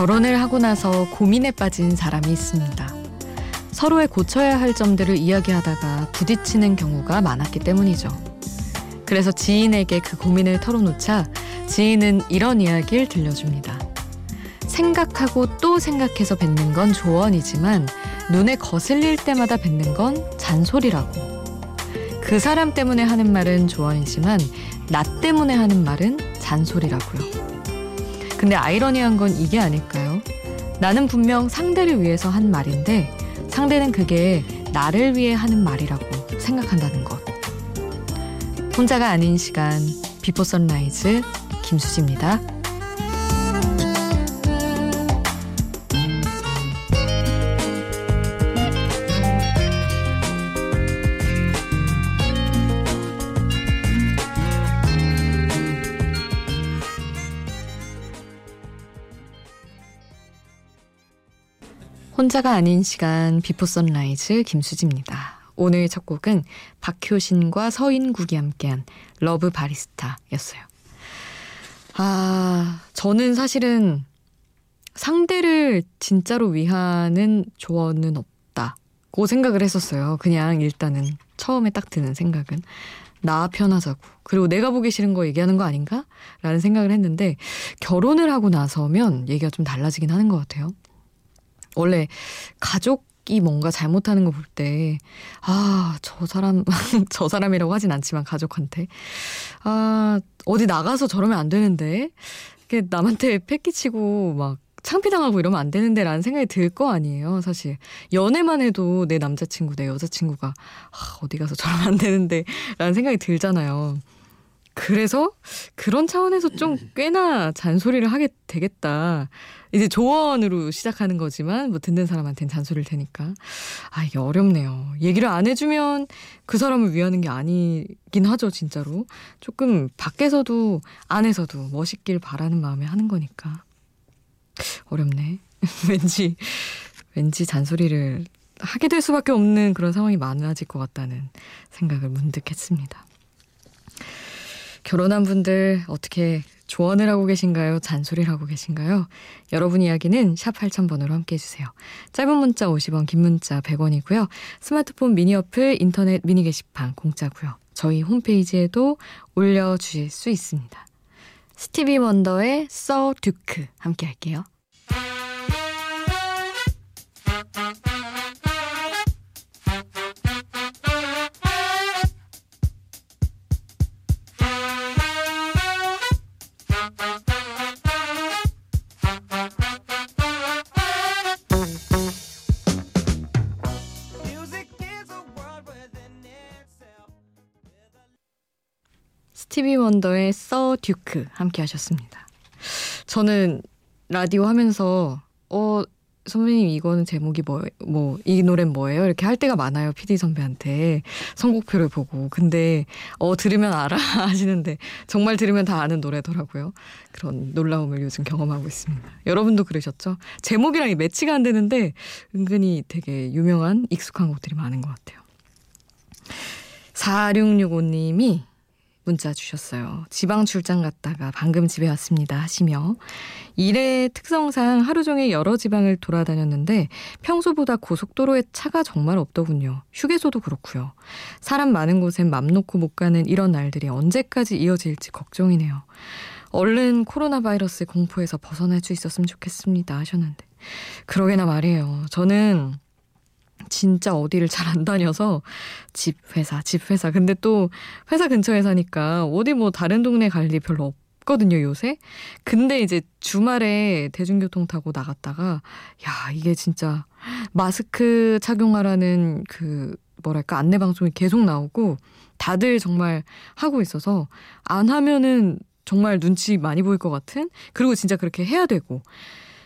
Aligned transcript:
결혼을 0.00 0.40
하고 0.40 0.58
나서 0.58 1.06
고민에 1.10 1.50
빠진 1.50 1.94
사람이 1.94 2.32
있습니다. 2.32 2.94
서로의 3.70 4.08
고쳐야 4.08 4.58
할 4.58 4.74
점들을 4.74 5.18
이야기하다가 5.18 6.08
부딪히는 6.12 6.76
경우가 6.76 7.20
많았기 7.20 7.58
때문이죠. 7.58 8.08
그래서 9.04 9.30
지인에게 9.30 9.98
그 10.00 10.16
고민을 10.16 10.60
털어놓자 10.60 11.28
지인은 11.66 12.22
이런 12.30 12.62
이야기를 12.62 13.10
들려줍니다. 13.10 13.78
생각하고 14.66 15.58
또 15.58 15.78
생각해서 15.78 16.34
뱉는 16.34 16.72
건 16.72 16.94
조언이지만 16.94 17.86
눈에 18.32 18.56
거슬릴 18.56 19.18
때마다 19.18 19.58
뱉는 19.58 19.92
건 19.92 20.16
잔소리라고. 20.38 21.12
그 22.22 22.38
사람 22.38 22.72
때문에 22.72 23.02
하는 23.02 23.30
말은 23.34 23.68
조언이지만 23.68 24.40
나 24.88 25.02
때문에 25.20 25.54
하는 25.54 25.84
말은 25.84 26.16
잔소리라고요. 26.38 27.49
근데 28.40 28.56
아이러니한 28.56 29.18
건 29.18 29.36
이게 29.38 29.60
아닐까요? 29.60 30.22
나는 30.78 31.06
분명 31.06 31.50
상대를 31.50 32.00
위해서 32.00 32.30
한 32.30 32.50
말인데 32.50 33.14
상대는 33.50 33.92
그게 33.92 34.42
나를 34.72 35.14
위해 35.14 35.34
하는 35.34 35.62
말이라고 35.62 36.38
생각한다는 36.38 37.04
것. 37.04 37.20
혼자가 38.74 39.10
아닌 39.10 39.36
시간 39.36 39.78
Before 40.22 40.42
Sunrise 40.42 41.20
김수지입니다. 41.60 42.40
혼자가 62.20 62.52
아닌 62.52 62.82
시간 62.82 63.40
Before 63.40 63.64
Sunrise 63.64 64.42
김수지입니다. 64.42 65.40
오늘 65.56 65.88
첫 65.88 66.04
곡은 66.04 66.44
박효신과 66.82 67.70
서인국이 67.70 68.36
함께한 68.36 68.84
Love 69.20 69.48
바리스타였어요. 69.48 70.60
아, 71.94 72.82
저는 72.92 73.34
사실은 73.34 74.04
상대를 74.94 75.82
진짜로 75.98 76.48
위하는 76.48 77.46
조언은 77.56 78.18
없다고 78.18 79.26
생각을 79.26 79.62
했었어요. 79.62 80.18
그냥 80.20 80.60
일단은 80.60 81.16
처음에 81.38 81.70
딱 81.70 81.88
드는 81.88 82.12
생각은 82.12 82.60
나 83.22 83.48
편하자고. 83.48 83.98
그리고 84.24 84.46
내가 84.46 84.68
보기 84.68 84.90
싫은 84.90 85.14
거 85.14 85.26
얘기하는 85.26 85.56
거 85.56 85.64
아닌가? 85.64 86.04
라는 86.42 86.60
생각을 86.60 86.90
했는데 86.90 87.36
결혼을 87.80 88.30
하고 88.30 88.50
나서면 88.50 89.26
얘기가 89.30 89.48
좀 89.48 89.64
달라지긴 89.64 90.10
하는 90.10 90.28
것 90.28 90.36
같아요. 90.36 90.74
원래 91.76 92.08
가족이 92.60 93.40
뭔가 93.40 93.70
잘못하는 93.70 94.24
거 94.24 94.30
볼 94.30 94.44
때, 94.54 94.98
아, 95.42 95.96
저 96.02 96.26
사람, 96.26 96.64
저 97.10 97.28
사람이라고 97.28 97.72
하진 97.72 97.92
않지만 97.92 98.24
가족한테, 98.24 98.86
아, 99.62 100.20
어디 100.46 100.66
나가서 100.66 101.06
저러면 101.06 101.38
안 101.38 101.48
되는데, 101.48 102.10
이게 102.64 102.82
남한테 102.88 103.38
패기치고 103.46 104.34
막 104.34 104.58
창피당하고 104.82 105.38
이러면 105.40 105.60
안 105.60 105.70
되는데 105.70 106.04
라는 106.04 106.22
생각이 106.22 106.46
들 106.46 106.70
거 106.70 106.90
아니에요, 106.90 107.40
사실. 107.42 107.76
연애만 108.12 108.62
해도 108.62 109.04
내 109.06 109.18
남자친구, 109.18 109.76
내 109.76 109.86
여자친구가, 109.88 110.48
아, 110.48 111.18
어디 111.22 111.36
가서 111.36 111.54
저러면 111.54 111.86
안 111.88 111.96
되는데 111.98 112.44
라는 112.78 112.94
생각이 112.94 113.18
들잖아요. 113.18 113.98
그래서 114.74 115.30
그런 115.74 116.06
차원에서 116.06 116.50
좀 116.50 116.76
꽤나 116.94 117.52
잔소리를 117.52 118.06
하게 118.10 118.28
되겠다. 118.46 119.28
이제 119.72 119.86
조언으로 119.88 120.70
시작하는 120.70 121.16
거지만 121.16 121.70
뭐 121.70 121.78
듣는 121.78 122.06
사람한테는 122.06 122.48
잔소리를 122.48 122.84
테니까 122.84 123.34
아 123.90 124.04
이게 124.04 124.18
어렵네요. 124.18 124.94
얘기를 125.00 125.28
안 125.28 125.46
해주면 125.46 126.06
그 126.46 126.58
사람을 126.58 126.92
위하는 126.92 127.20
게 127.20 127.28
아니긴 127.28 128.24
하죠 128.26 128.50
진짜로. 128.50 129.06
조금 129.38 129.88
밖에서도 129.96 130.80
안에서도 131.08 131.68
멋있길 131.68 132.18
바라는 132.18 132.60
마음에 132.60 132.84
하는 132.86 133.06
거니까 133.06 133.64
어렵네. 134.86 135.38
왠지 135.88 136.36
왠지 137.14 137.46
잔소리를 137.46 138.24
하게 138.60 138.88
될 138.88 139.00
수밖에 139.00 139.32
없는 139.32 139.74
그런 139.74 139.92
상황이 139.92 140.16
많아질 140.16 140.66
것 140.66 140.78
같다는 140.78 141.28
생각을 141.70 142.08
문득 142.08 142.50
했습니다. 142.50 143.06
결혼한 144.82 145.24
분들 145.24 145.84
어떻게 145.88 146.42
조언을 146.66 147.08
하고 147.08 147.26
계신가요? 147.26 147.80
잔소리를 147.80 148.32
하고 148.32 148.46
계신가요? 148.46 149.08
여러분 149.52 149.82
이야기는 149.82 150.36
샵 150.36 150.54
8000번으로 150.54 151.10
함께 151.10 151.34
해주세요. 151.34 151.66
짧은 152.12 152.36
문자 152.36 152.68
50원, 152.68 153.06
긴 153.06 153.22
문자 153.22 153.60
100원이고요. 153.60 154.28
스마트폰 154.60 155.14
미니 155.14 155.34
어플, 155.34 155.78
인터넷 155.80 156.20
미니 156.24 156.44
게시판 156.44 156.94
공짜고요. 156.94 157.56
저희 157.74 158.02
홈페이지에도 158.02 158.98
올려주실 159.34 160.10
수 160.10 160.30
있습니다. 160.30 160.86
스티비 161.56 161.98
원더의 161.98 162.68
써 162.70 163.14
듀크 163.20 163.66
함께 163.78 164.06
할게요. 164.06 164.44
써 190.70 190.76
듀크 190.80 191.26
함께 191.32 191.62
하셨습니다. 191.62 192.26
저는 193.06 193.62
라디오 194.08 194.44
하면서 194.46 195.20
어 195.48 195.82
선배님 196.26 196.68
이거는 196.68 197.04
제목이 197.06 197.42
뭐 197.42 197.62
뭐 197.86 198.18
이 198.24 198.42
노래는 198.44 198.72
뭐예요? 198.72 199.04
이렇게 199.04 199.26
할 199.26 199.36
때가 199.36 199.56
많아요. 199.56 199.92
PD 199.92 200.16
선배한테 200.16 201.02
선곡표를 201.34 201.88
보고. 201.88 202.28
근데 202.28 202.86
어 203.18 203.34
들으면 203.34 203.72
알아 203.72 203.96
하시는데 204.28 204.78
정말 205.08 205.36
들으면 205.36 205.64
다 205.64 205.80
아는 205.80 206.00
노래더라고요. 206.00 206.72
그런 207.10 207.52
놀라움을 207.52 208.00
요즘 208.02 208.22
경험하고 208.22 208.68
있습니다. 208.68 209.02
여러분도 209.26 209.64
그러셨죠? 209.64 210.18
제목이랑 210.42 210.96
매치가 210.96 211.34
안 211.34 211.42
되는데 211.42 211.94
은근히 212.34 212.84
되게 212.86 213.32
유명한 213.32 213.86
익숙한 213.90 214.28
곡들이 214.28 214.54
많은 214.54 214.82
것 214.82 214.88
같아요. 214.94 215.20
4665님이 216.94 218.49
문자 219.10 219.32
주셨어요. 219.34 220.04
지방 220.08 220.44
출장 220.44 220.82
갔다가 220.82 221.32
방금 221.34 221.66
집에 221.66 221.88
왔습니다 221.88 222.36
하시며 222.36 222.94
일의 223.56 224.08
특성상 224.10 224.82
하루 224.82 225.02
종일 225.02 225.32
여러 225.32 225.56
지방을 225.56 225.96
돌아다녔는데 225.96 226.88
평소보다 227.22 227.74
고속도로에 227.74 228.44
차가 228.52 228.84
정말 228.84 229.18
없더군요. 229.18 229.82
휴게소도 229.92 230.38
그렇고요. 230.38 230.92
사람 231.40 231.72
많은 231.72 232.00
곳엔 232.00 232.30
맘 232.30 232.46
놓고 232.46 232.78
못 232.78 232.94
가는 232.94 233.26
이런 233.26 233.50
날들이 233.50 233.88
언제까지 233.88 234.56
이어질지 234.60 235.10
걱정이네요. 235.10 235.82
얼른 236.50 237.04
코로나 237.04 237.40
바이러스의 237.40 237.86
공포에서 237.86 238.38
벗어날 238.38 238.80
수 238.80 238.92
있었으면 238.92 239.26
좋겠습니다 239.26 239.98
하셨는데 239.98 240.46
그러게나 241.06 241.46
말이에요. 241.46 242.06
저는 242.10 242.74
진짜 243.70 244.14
어디를 244.14 244.48
잘 244.48 244.68
안 244.68 244.84
다녀서 244.84 245.40
집 245.94 246.18
회사 246.36 246.60
집 246.62 246.90
회사. 246.90 247.10
근데 247.10 247.34
또 247.40 247.70
회사 248.12 248.28
근처에 248.28 248.60
사니까 248.62 249.24
어디 249.24 249.54
뭐 249.54 249.70
다른 249.70 250.02
동네 250.02 250.28
갈 250.28 250.50
일 250.52 250.60
별로 250.60 250.92
없거든요 251.20 251.60
요새. 251.62 251.96
근데 252.44 252.80
이제 252.80 253.00
주말에 253.20 254.10
대중교통 254.12 254.66
타고 254.66 254.90
나갔다가 254.94 255.62
야 256.06 256.30
이게 256.34 256.54
진짜 256.54 257.06
마스크 257.52 258.38
착용하라는 258.42 259.44
그 259.48 259.94
뭐랄까 260.22 260.58
안내 260.58 260.78
방송이 260.78 261.10
계속 261.14 261.44
나오고 261.44 261.96
다들 262.38 262.78
정말 262.78 263.22
하고 263.54 263.80
있어서 263.80 264.28
안 264.64 264.88
하면은 264.88 265.58
정말 265.84 266.20
눈치 266.20 266.56
많이 266.58 266.82
보일 266.82 266.98
것 266.98 267.10
같은? 267.10 267.50
그리고 267.72 267.94
진짜 267.94 268.16
그렇게 268.16 268.44
해야 268.44 268.66
되고 268.66 269.02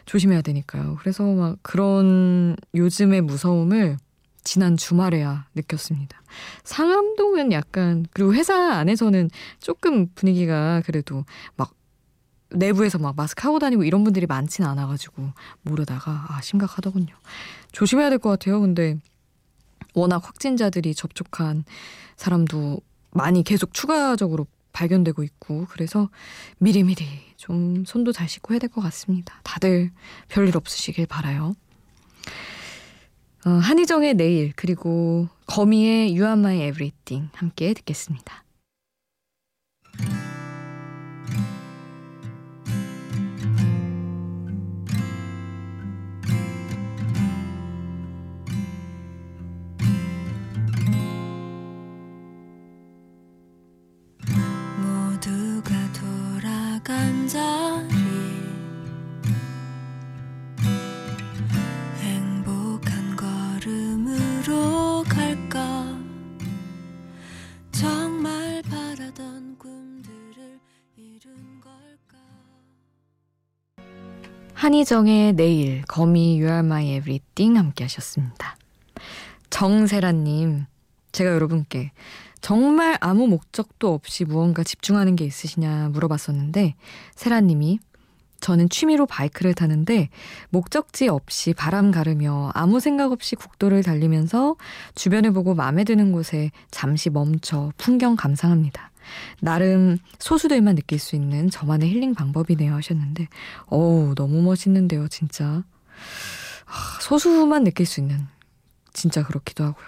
조심해야 0.06 0.42
되니까요. 0.42 0.96
그래서 1.00 1.24
막 1.24 1.58
그런 1.62 2.56
요즘의 2.74 3.22
무서움을 3.22 3.96
지난 4.42 4.76
주말에야 4.76 5.46
느꼈습니다. 5.54 6.22
상암동은 6.64 7.52
약간 7.52 8.04
그리고 8.12 8.34
회사 8.34 8.72
안에서는 8.74 9.30
조금 9.60 10.08
분위기가 10.14 10.82
그래도 10.84 11.24
막 11.56 11.72
내부에서 12.50 12.98
막 12.98 13.16
마스크 13.16 13.46
하고 13.48 13.58
다니고 13.58 13.84
이런 13.84 14.04
분들이 14.04 14.26
많지는 14.26 14.68
않아가지고 14.70 15.30
모르다가 15.62 16.26
아 16.28 16.40
심각하더군요. 16.42 17.14
조심해야 17.72 18.10
될 18.10 18.18
것 18.18 18.30
같아요. 18.30 18.60
근데 18.60 18.98
워낙 19.94 20.24
확진자들이 20.26 20.94
접촉한 20.94 21.64
사람도 22.16 22.80
많이 23.12 23.42
계속 23.44 23.72
추가적으로 23.72 24.46
발견되고 24.72 25.22
있고 25.22 25.66
그래서 25.70 26.10
미리미리 26.58 27.04
좀 27.44 27.84
손도 27.84 28.12
잘 28.12 28.28
씻고 28.28 28.54
해야 28.54 28.58
될 28.58 28.70
것 28.70 28.80
같습니다. 28.82 29.40
다들 29.42 29.90
별일 30.28 30.56
없으시길 30.56 31.06
바라요. 31.06 31.54
어, 33.46 33.50
한희정의 33.50 34.14
내일 34.14 34.52
그리고 34.56 35.28
거미의 35.46 36.10
You 36.18 36.24
Are 36.24 36.38
My 36.38 36.56
Everything 36.68 37.30
함께 37.34 37.74
듣겠습니다. 37.74 38.43
한희정의 74.64 75.34
내일, 75.34 75.82
거미 75.82 76.40
You 76.40 76.46
Are 76.46 76.60
My 76.60 76.96
Everything 76.96 77.58
함께 77.58 77.84
하셨습니다. 77.84 78.56
정세라님, 79.50 80.64
제가 81.12 81.32
여러분께 81.32 81.92
정말 82.40 82.96
아무 83.00 83.26
목적도 83.26 83.92
없이 83.92 84.24
무언가 84.24 84.62
집중하는 84.64 85.16
게 85.16 85.26
있으시냐 85.26 85.90
물어봤었는데, 85.90 86.76
세라님이 87.14 87.78
저는 88.40 88.70
취미로 88.70 89.04
바이크를 89.04 89.52
타는데 89.52 90.08
목적지 90.48 91.08
없이 91.08 91.52
바람 91.52 91.90
가르며 91.90 92.50
아무 92.54 92.80
생각 92.80 93.12
없이 93.12 93.36
국도를 93.36 93.82
달리면서 93.82 94.56
주변을 94.94 95.32
보고 95.32 95.54
마음에 95.54 95.84
드는 95.84 96.10
곳에 96.10 96.50
잠시 96.70 97.10
멈춰 97.10 97.70
풍경 97.76 98.16
감상합니다. 98.16 98.92
나름 99.40 99.98
소수들만 100.18 100.76
느낄 100.76 100.98
수 100.98 101.16
있는 101.16 101.50
저만의 101.50 101.90
힐링 101.90 102.14
방법이네요 102.14 102.74
하셨는데 102.74 103.28
어우 103.66 104.14
너무 104.14 104.42
멋있는데요 104.42 105.08
진짜 105.08 105.64
아, 106.66 106.98
소수만 107.00 107.64
느낄 107.64 107.86
수 107.86 108.00
있는 108.00 108.18
진짜 108.92 109.22
그렇기도 109.24 109.64
하고요 109.64 109.86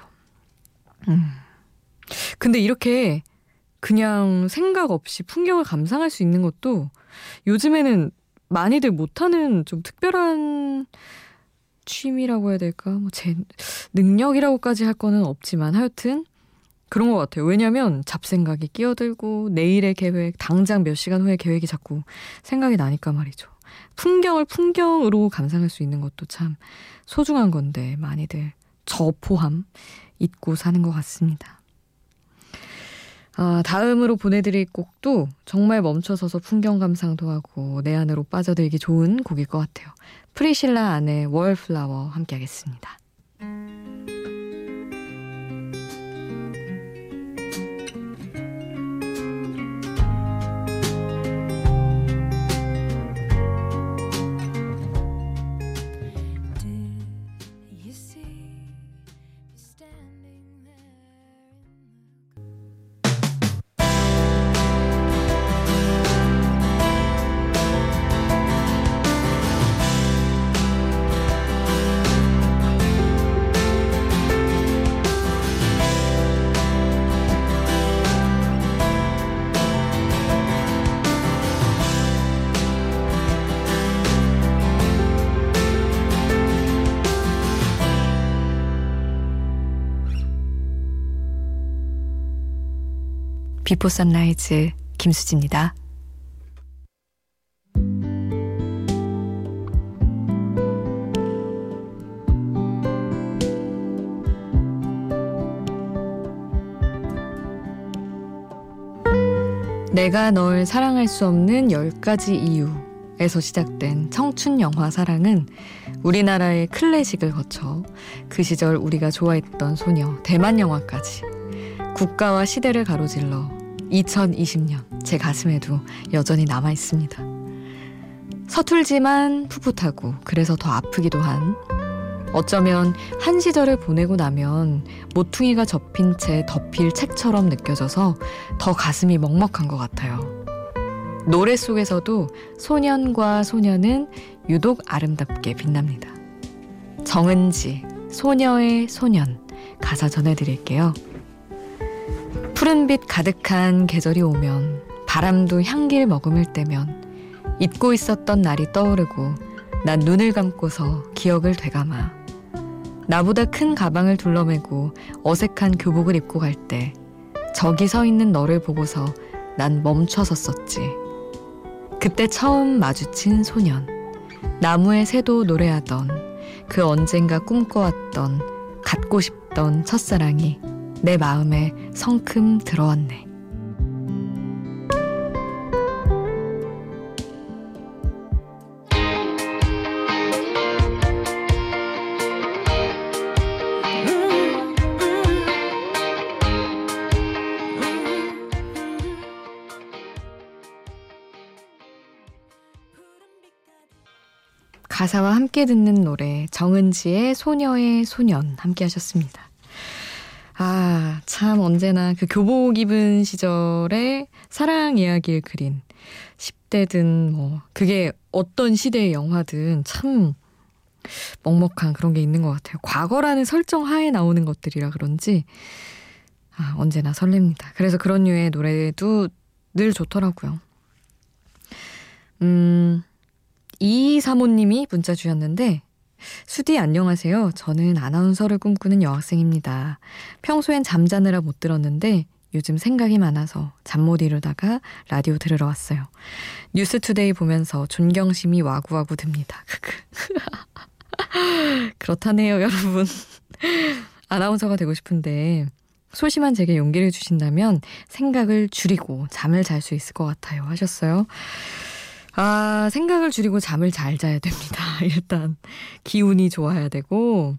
음. 1.09 1.31
근데 2.39 2.59
이렇게 2.59 3.23
그냥 3.81 4.49
생각 4.49 4.91
없이 4.91 5.23
풍경을 5.23 5.65
감상할 5.65 6.11
수 6.11 6.23
있는 6.23 6.43
것도 6.43 6.91
요즘에는 7.47 8.11
많이들 8.49 8.91
못하는 8.91 9.65
좀 9.65 9.83
특별한 9.83 10.87
취미라고 11.85 12.51
해야 12.51 12.59
될까? 12.59 12.91
뭐 12.91 13.11
제 13.13 13.37
능력이라고까지 13.95 14.85
할 14.85 14.95
거는 14.95 15.25
없지만 15.25 15.75
하여튼 15.75 16.25
그런 16.89 17.11
것 17.11 17.17
같아요. 17.19 17.45
왜냐면 17.45 18.03
잡생각이 18.05 18.69
끼어들고 18.69 19.51
내일의 19.53 19.95
계획, 19.95 20.35
당장 20.39 20.85
몇 20.85 20.95
시간 20.95 21.23
후의 21.23 21.37
계획이 21.37 21.67
자꾸 21.67 22.03
생각이 22.43 22.77
나니까 22.77 23.13
말이죠. 23.13 23.49
풍경을 23.97 24.45
풍경으로 24.45 25.29
감상할 25.29 25.69
수 25.69 25.83
있는 25.83 26.01
것도 26.01 26.27
참 26.27 26.57
소중한 27.05 27.51
건데 27.51 27.97
많이들 27.99 28.53
저 28.85 29.13
포함 29.21 29.65
잊고 30.19 30.55
사는 30.55 30.81
것 30.83 30.91
같습니다. 30.93 31.61
아, 33.39 33.63
다음으로 33.67 34.17
보내드릴 34.17 34.67
곡도 34.73 35.29
정말 35.45 35.83
멈춰서서 35.83 36.39
풍경 36.39 36.79
감상도 36.79 37.29
하고 37.29 37.83
내 37.83 37.95
안으로 37.95 38.23
빠져들기 38.23 38.79
좋은 38.79 39.23
곡일 39.23 39.47
것 39.47 39.59
같아요. 39.59 39.93
프리실라 40.33 40.93
안의 40.93 41.27
월플라워 41.27 42.09
함께 42.09 42.37
하겠습니다. 42.37 42.99
Before 93.67 93.89
Sunrise 93.89 94.71
김수지입니다. 94.97 95.75
내가 109.91 110.31
널 110.31 110.65
사랑할 110.65 111.09
수 111.09 111.27
없는 111.27 111.67
10가지 111.67 112.35
이유에서 112.35 113.41
시작된 113.41 114.13
청춘 114.13 114.61
영화 114.61 114.93
사랑은 114.93 115.49
우리나라의 116.05 116.69
클래식을 116.69 117.33
거쳐 117.33 117.83
그 118.29 118.45
시절 118.45 118.77
우리가 118.77 119.11
좋아했던 119.11 119.75
소녀 119.75 120.17
대만 120.23 120.61
영화까지 120.61 121.23
국가와 121.97 122.45
시대를 122.45 122.85
가로질러 122.85 123.56
2020년 123.91 125.05
제 125.05 125.19
가슴에도 125.19 125.81
여전히 126.13 126.45
남아 126.45 126.73
있습니다. 126.73 127.23
서툴지만 128.49 129.49
풋풋하고 129.49 130.15
그래서 130.25 130.57
더 130.57 130.71
아프기도 130.71 131.19
한 131.19 131.57
어쩌면 132.33 132.95
한 133.21 133.41
시절을 133.41 133.81
보내고 133.81 134.17
나면 134.17 134.85
모퉁이가 135.15 135.65
접힌 135.65 136.17
채 136.19 136.45
덮일 136.49 136.93
책처럼 136.93 137.49
느껴져서 137.49 138.17
더 138.59 138.73
가슴이 138.73 139.19
먹먹한 139.19 139.69
것 139.69 139.77
같아요. 139.77 140.45
노래 141.27 141.57
속에서도 141.57 142.29
소년과 142.59 143.43
소녀는 143.43 144.09
유독 144.49 144.83
아름답게 144.87 145.55
빛납니다. 145.55 146.09
정은지, 147.05 147.85
소녀의 148.11 148.89
소년, 148.89 149.41
가사 149.81 150.09
전해드릴게요. 150.09 150.95
푸른빛 152.57 153.03
가득한 153.07 153.87
계절이 153.87 154.23
오면 154.23 154.83
바람도 155.07 155.63
향기를 155.63 156.07
머금을 156.07 156.47
때면 156.55 157.05
잊고 157.61 157.93
있었던 157.93 158.41
날이 158.41 158.73
떠오르고 158.73 159.35
난 159.85 159.99
눈을 159.99 160.33
감고서 160.33 161.05
기억을 161.15 161.55
되감아 161.55 162.13
나보다 163.09 163.45
큰 163.45 163.75
가방을 163.75 164.17
둘러매고 164.17 164.93
어색한 165.23 165.77
교복을 165.79 166.17
입고 166.17 166.39
갈 166.39 166.55
때 166.67 166.93
저기 167.55 167.87
서 167.87 168.05
있는 168.05 168.33
너를 168.33 168.61
보고서 168.61 169.05
난 169.57 169.83
멈춰 169.83 170.25
섰었지. 170.25 170.81
그때 171.99 172.27
처음 172.27 172.79
마주친 172.79 173.43
소년. 173.43 173.87
나무의 174.61 175.07
새도 175.07 175.45
노래하던 175.45 176.09
그 176.69 176.85
언젠가 176.87 177.39
꿈꿔왔던 177.39 178.83
갖고 178.85 179.21
싶던 179.21 179.87
첫사랑이 179.87 180.61
내 181.03 181.17
마음에 181.17 181.73
성큼 181.95 182.59
들어왔네. 182.59 183.27
가사와 204.89 205.37
함께 205.37 205.67
듣는 205.67 206.03
노래 206.03 206.47
정은지의 206.51 207.35
소녀의 207.35 208.07
소년 208.07 208.57
함께 208.59 208.85
하셨습니다. 208.87 209.46
아, 210.59 211.21
참 211.27 211.61
언제나 211.61 212.15
그 212.15 212.27
교복 212.29 212.79
입은 212.79 213.25
시절의 213.25 214.29
사랑 214.49 214.97
이야기를 214.97 215.43
그린 215.43 215.83
10대든 216.39 217.31
뭐 217.31 217.61
그게 217.75 218.11
어떤 218.33 218.75
시대의 218.75 219.13
영화든 219.13 219.85
참 219.85 220.35
먹먹한 221.43 221.93
그런 221.93 222.15
게 222.15 222.23
있는 222.23 222.41
것 222.41 222.51
같아요. 222.51 222.79
과거라는 222.83 223.45
설정 223.45 223.87
하에 223.87 224.11
나오는 224.11 224.45
것들이라 224.47 224.91
그런지 224.91 225.45
아, 226.57 226.75
언제나 226.79 227.13
설렙니다. 227.13 227.67
그래서 227.75 227.99
그런 227.99 228.25
류의 228.25 228.49
노래도 228.49 229.29
늘 229.75 229.93
좋더라고요. 229.93 230.59
음, 232.41 233.03
이 233.79 234.21
사모님이 234.23 234.87
문자 234.91 235.15
주셨는데 235.15 235.83
수디 236.47 236.79
안녕하세요. 236.79 237.53
저는 237.55 237.99
아나운서를 237.99 238.59
꿈꾸는 238.59 239.03
여학생입니다. 239.03 239.99
평소엔 240.43 240.83
잠자느라 240.83 241.41
못 241.41 241.61
들었는데 241.61 242.27
요즘 242.55 242.79
생각이 242.79 243.19
많아서 243.19 243.73
잠 243.85 244.01
못 244.01 244.23
이루다가 244.23 244.81
라디오 245.09 245.37
들으러 245.39 245.67
왔어요. 245.67 246.05
뉴스 246.73 247.01
Today 247.01 247.33
보면서 247.33 247.87
존경심이 247.87 248.63
와구와구 248.63 249.17
듭니다. 249.17 249.65
그렇다네요, 251.99 252.63
여러분. 252.63 253.07
아나운서가 254.29 254.77
되고 254.77 254.95
싶은데 254.95 255.67
소심한 256.13 256.55
제게 256.55 256.77
용기를 256.77 257.11
주신다면 257.11 257.81
생각을 258.09 258.69
줄이고 258.71 259.27
잠을 259.31 259.65
잘 259.65 259.83
수 259.83 259.95
있을 259.95 260.15
것 260.15 260.25
같아요. 260.25 260.63
하셨어요. 260.65 261.27
아, 262.37 262.89
생각을 262.93 263.31
줄이고 263.31 263.61
잠을 263.61 263.91
잘 263.91 264.19
자야 264.19 264.39
됩니다. 264.39 264.85
일단 265.03 265.57
기운이 266.05 266.51
좋아야 266.51 266.89
되고 266.89 267.57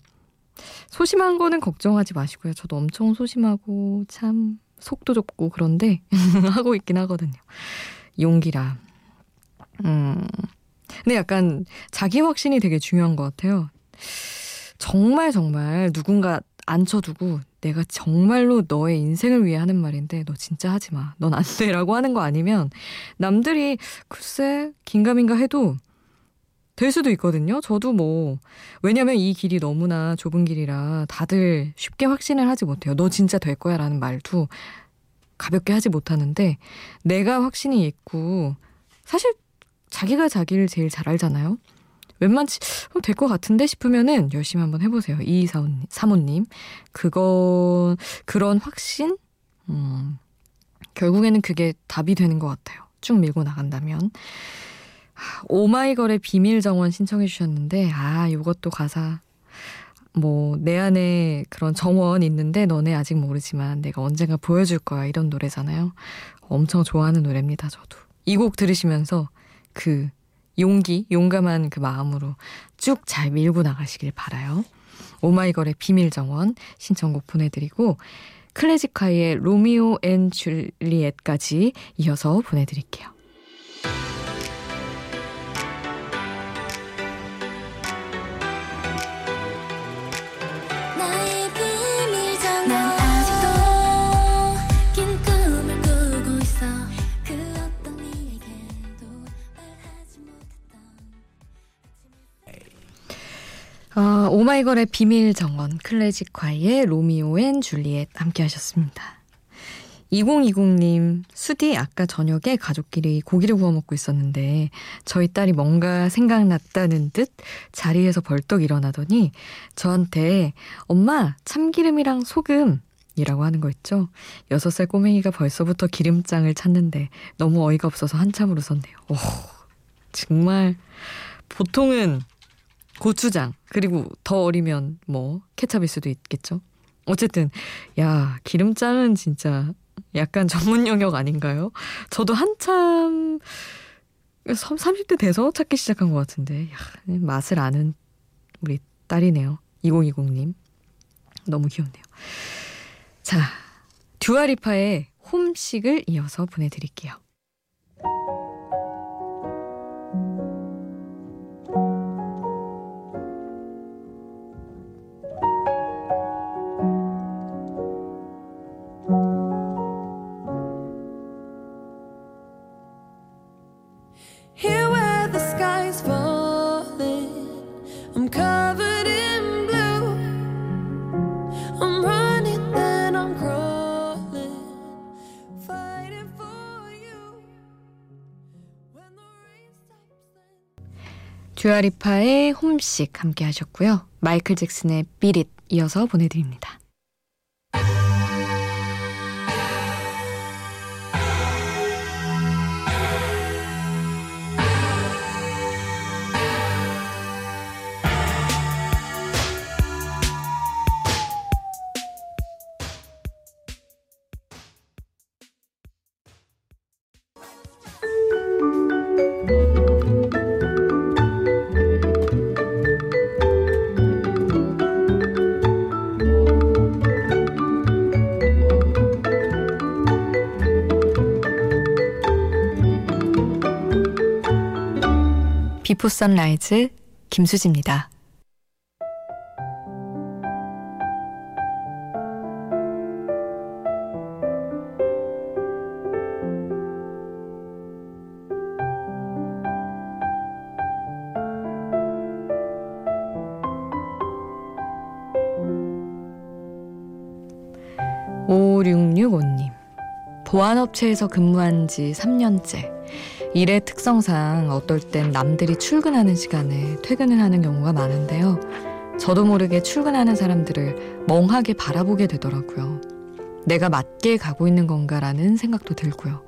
소심한 0.89 1.37
거는 1.37 1.59
걱정하지 1.59 2.13
마시고요. 2.13 2.53
저도 2.53 2.77
엄청 2.77 3.13
소심하고 3.13 4.05
참 4.07 4.59
속도 4.79 5.15
좁고 5.15 5.49
그런데 5.49 6.01
하고 6.53 6.75
있긴 6.75 6.97
하거든요. 6.99 7.33
용기라. 8.19 8.77
음. 9.85 10.27
근데 11.03 11.15
약간 11.15 11.65
자기 11.91 12.21
확신이 12.21 12.59
되게 12.59 12.77
중요한 12.79 13.15
것 13.15 13.23
같아요. 13.23 13.69
정말 14.77 15.31
정말 15.31 15.91
누군가 15.91 16.39
앉혀두고 16.67 17.39
내가 17.67 17.83
정말로 17.83 18.63
너의 18.67 18.99
인생을 18.99 19.45
위해 19.45 19.57
하는 19.57 19.75
말인데 19.75 20.23
너 20.23 20.33
진짜 20.35 20.71
하지 20.71 20.93
마. 20.93 21.13
넌 21.17 21.33
안 21.33 21.43
돼라고 21.43 21.95
하는 21.95 22.13
거 22.13 22.21
아니면 22.21 22.69
남들이 23.17 23.77
글쎄 24.07 24.71
긴가민가 24.85 25.35
해도 25.35 25.75
될 26.77 26.91
수도 26.91 27.09
있거든요. 27.11 27.59
저도 27.59 27.91
뭐 27.91 28.37
왜냐면 28.81 29.15
이 29.15 29.33
길이 29.33 29.59
너무나 29.59 30.15
좁은 30.15 30.45
길이라 30.45 31.05
다들 31.09 31.73
쉽게 31.75 32.05
확신을 32.05 32.47
하지 32.47 32.65
못해요. 32.65 32.95
너 32.95 33.09
진짜 33.09 33.37
될 33.37 33.55
거야라는 33.55 33.99
말도 33.99 34.47
가볍게 35.37 35.73
하지 35.73 35.89
못하는데 35.89 36.57
내가 37.03 37.43
확신이 37.43 37.85
있고 37.85 38.55
사실 39.03 39.33
자기가 39.89 40.29
자기를 40.29 40.67
제일 40.67 40.89
잘 40.89 41.09
알잖아요. 41.09 41.57
웬만치 42.19 42.59
될 43.03 43.15
것 43.15 43.27
같은데 43.27 43.65
싶으면은 43.67 44.31
열심히 44.33 44.61
한번 44.61 44.81
해보세요. 44.81 45.17
이 45.21 45.47
사모님. 45.89 46.45
그거, 46.91 47.95
그런 48.25 48.57
확신? 48.59 49.17
음, 49.69 50.17
결국에는 50.93 51.41
그게 51.41 51.73
답이 51.87 52.15
되는 52.15 52.39
것 52.39 52.47
같아요. 52.47 52.83
쭉 53.01 53.19
밀고 53.19 53.43
나간다면. 53.43 54.11
오마이걸의 55.49 56.19
비밀 56.19 56.61
정원 56.61 56.91
신청해 56.91 57.25
주셨는데, 57.27 57.91
아, 57.91 58.31
요것도 58.31 58.69
가사. 58.69 59.19
뭐, 60.13 60.55
내 60.59 60.77
안에 60.77 61.45
그런 61.49 61.73
정원 61.73 62.23
있는데 62.23 62.65
너네 62.65 62.93
아직 62.95 63.15
모르지만 63.15 63.81
내가 63.81 64.01
언젠가 64.01 64.37
보여줄 64.37 64.79
거야. 64.79 65.05
이런 65.05 65.29
노래잖아요. 65.29 65.93
엄청 66.41 66.83
좋아하는 66.83 67.23
노래입니다, 67.23 67.69
저도. 67.69 67.97
이 68.25 68.35
곡 68.35 68.55
들으시면서 68.57 69.29
그 69.73 70.09
용기, 70.59 71.05
용감한 71.11 71.69
그 71.69 71.79
마음으로 71.79 72.35
쭉 72.77 73.01
잘 73.05 73.31
밀고 73.31 73.63
나가시길 73.63 74.11
바라요. 74.11 74.63
오마이걸의 75.21 75.75
비밀 75.79 76.09
정원 76.11 76.55
신청곡 76.77 77.27
보내드리고 77.27 77.97
클래지콰이의 78.53 79.35
Romeo 79.35 79.99
N 80.01 80.31
Juliet까지 80.31 81.73
이어서 81.97 82.41
보내드릴게요. 82.41 83.16
오마이걸의 104.47 104.85
비밀 104.85 105.33
정원, 105.33 105.77
클래지콰이의 105.79 106.85
Romeo 106.85 107.37
N 107.37 107.59
Juliet 107.59 108.07
함께 108.13 108.43
하셨습니다. 108.43 109.03
2020님, 110.13 111.23
수디 111.33 111.75
아까 111.75 112.05
저녁에 112.05 112.55
가족끼리 112.57 113.19
고기를 113.19 113.57
구워 113.57 113.73
먹고 113.73 113.93
있었는데 113.93 114.69
저희 115.03 115.27
딸이 115.27 115.51
뭔가 115.51 116.07
생각났다는 116.07 117.09
듯 117.11 117.29
자리에서 117.73 118.21
벌떡 118.21 118.63
일어나더니 118.63 119.33
저한테 119.75 120.53
엄마 120.83 121.35
참기름이랑 121.43 122.23
소금 122.23 122.81
이라고 123.17 123.43
하는 123.43 123.59
거 123.59 123.69
있죠? 123.69 124.07
6살 124.49 124.87
꼬맹이가 124.87 125.31
벌써부터 125.31 125.87
기름장을 125.87 126.53
찾는데 126.53 127.09
너무 127.35 127.67
어이가 127.67 127.85
없어서 127.89 128.17
한참을 128.17 128.55
웃었네요. 128.57 128.95
오, 129.09 129.15
정말 130.13 130.77
보통은 131.49 132.21
고추장 132.99 133.53
그리고 133.69 134.05
더 134.23 134.43
어리면 134.43 134.99
뭐 135.07 135.41
케찹일 135.55 135.87
수도 135.87 136.09
있겠죠. 136.09 136.61
어쨌든 137.05 137.49
야 137.99 138.39
기름장은 138.43 139.15
진짜 139.15 139.73
약간 140.15 140.47
전문 140.49 140.87
영역 140.87 141.15
아닌가요? 141.15 141.71
저도 142.09 142.33
한참 142.33 143.39
30대 144.45 145.17
돼서 145.19 145.51
찾기 145.51 145.75
시작한 145.77 146.11
것 146.11 146.17
같은데 146.17 146.69
야, 146.71 146.77
맛을 147.05 147.59
아는 147.59 147.93
우리 148.61 148.79
딸이네요. 149.07 149.59
2020님 149.83 150.53
너무 151.47 151.67
귀엽네요. 151.67 152.03
자 153.23 153.39
듀아리파의 154.19 155.07
홈식을 155.31 156.05
이어서 156.07 156.45
보내드릴게요. 156.45 157.13
듀아리파의 191.67 192.53
홈식 192.53 193.21
함께 193.21 193.43
하셨고요. 193.43 194.07
마이클 194.21 194.55
잭슨의 194.55 195.03
비릿 195.19 195.49
이어서 195.67 196.05
보내드립니다. 196.05 196.79
비포 236.07 236.09
선라이즈 236.09 236.89
김수지입니다. 237.29 238.09
5665님 258.47 259.73
보안업체에서 260.45 261.27
근무한 261.27 261.89
지 261.89 262.13
3년째. 262.13 262.97
일의 263.53 263.81
특성상 263.85 264.69
어떨 264.71 264.99
땐 264.99 265.31
남들이 265.31 265.75
출근하는 265.77 266.35
시간에 266.35 266.97
퇴근을 267.01 267.39
하는 267.41 267.61
경우가 267.61 267.93
많은데요. 267.93 268.59
저도 269.19 269.45
모르게 269.45 269.81
출근하는 269.81 270.35
사람들을 270.35 271.23
멍하게 271.27 271.73
바라보게 271.73 272.27
되더라고요. 272.27 273.01
내가 273.65 273.89
맞게 273.89 274.37
가고 274.37 274.67
있는 274.67 274.85
건가라는 274.87 275.57
생각도 275.57 275.95
들고요. 275.95 276.41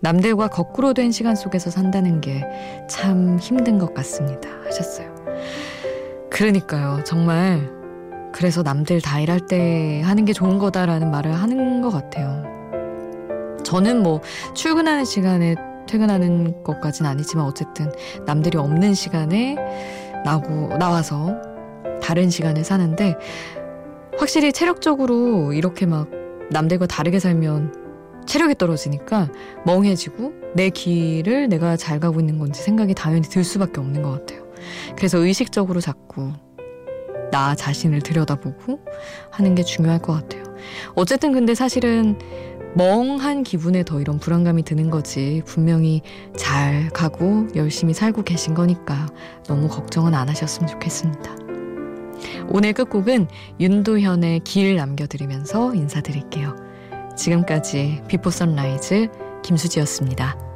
남들과 0.00 0.48
거꾸로 0.48 0.94
된 0.94 1.10
시간 1.12 1.34
속에서 1.36 1.70
산다는 1.70 2.20
게 2.20 2.42
참 2.88 3.38
힘든 3.38 3.78
것 3.78 3.94
같습니다. 3.94 4.48
하셨어요. 4.64 5.14
그러니까요. 6.30 7.02
정말 7.04 7.70
그래서 8.32 8.62
남들 8.62 9.00
다 9.00 9.20
일할 9.20 9.40
때 9.46 10.02
하는 10.04 10.24
게 10.24 10.32
좋은 10.32 10.58
거다라는 10.58 11.10
말을 11.10 11.32
하는 11.32 11.80
것 11.80 11.90
같아요. 11.90 12.44
저는 13.64 14.02
뭐 14.02 14.20
출근하는 14.54 15.04
시간에 15.04 15.54
퇴근하는 15.90 16.62
것까진 16.62 17.04
아니지만 17.04 17.46
어쨌든 17.46 17.90
남들이 18.24 18.56
없는 18.56 18.94
시간에 18.94 19.56
나고 20.24 20.76
나와서 20.78 21.34
다른 22.00 22.30
시간을 22.30 22.62
사는데 22.62 23.16
확실히 24.16 24.52
체력적으로 24.52 25.52
이렇게 25.52 25.86
막 25.86 26.08
남들과 26.52 26.86
다르게 26.86 27.18
살면 27.18 27.74
체력이 28.24 28.54
떨어지니까 28.54 29.30
멍해지고 29.66 30.32
내 30.54 30.70
길을 30.70 31.48
내가 31.48 31.76
잘 31.76 31.98
가고 31.98 32.20
있는 32.20 32.38
건지 32.38 32.62
생각이 32.62 32.94
당연히 32.94 33.22
들 33.22 33.42
수밖에 33.42 33.80
없는 33.80 34.02
것 34.02 34.12
같아요. 34.12 34.46
그래서 34.96 35.18
의식적으로 35.18 35.80
자꾸 35.80 36.30
나 37.32 37.56
자신을 37.56 38.02
들여다보고 38.02 38.78
하는 39.30 39.56
게 39.56 39.64
중요할 39.64 39.98
것 40.00 40.12
같아요. 40.12 40.44
어쨌든 40.94 41.32
근데 41.32 41.54
사실은 41.56 42.16
멍한 42.74 43.42
기분에 43.42 43.84
더 43.84 44.00
이런 44.00 44.18
불안감이 44.18 44.62
드는 44.62 44.90
거지 44.90 45.42
분명히 45.44 46.02
잘 46.36 46.88
가고 46.90 47.48
열심히 47.56 47.94
살고 47.94 48.22
계신 48.22 48.54
거니까 48.54 49.08
너무 49.46 49.68
걱정은 49.68 50.14
안 50.14 50.28
하셨으면 50.28 50.68
좋겠습니다. 50.68 51.36
오늘 52.48 52.72
끝곡은 52.72 53.28
윤도현의 53.58 54.40
길 54.40 54.76
남겨드리면서 54.76 55.74
인사드릴게요. 55.74 56.56
지금까지 57.16 58.02
Before 58.08 58.30
Sunrise 58.30 59.08
김수지였습니다. 59.42 60.49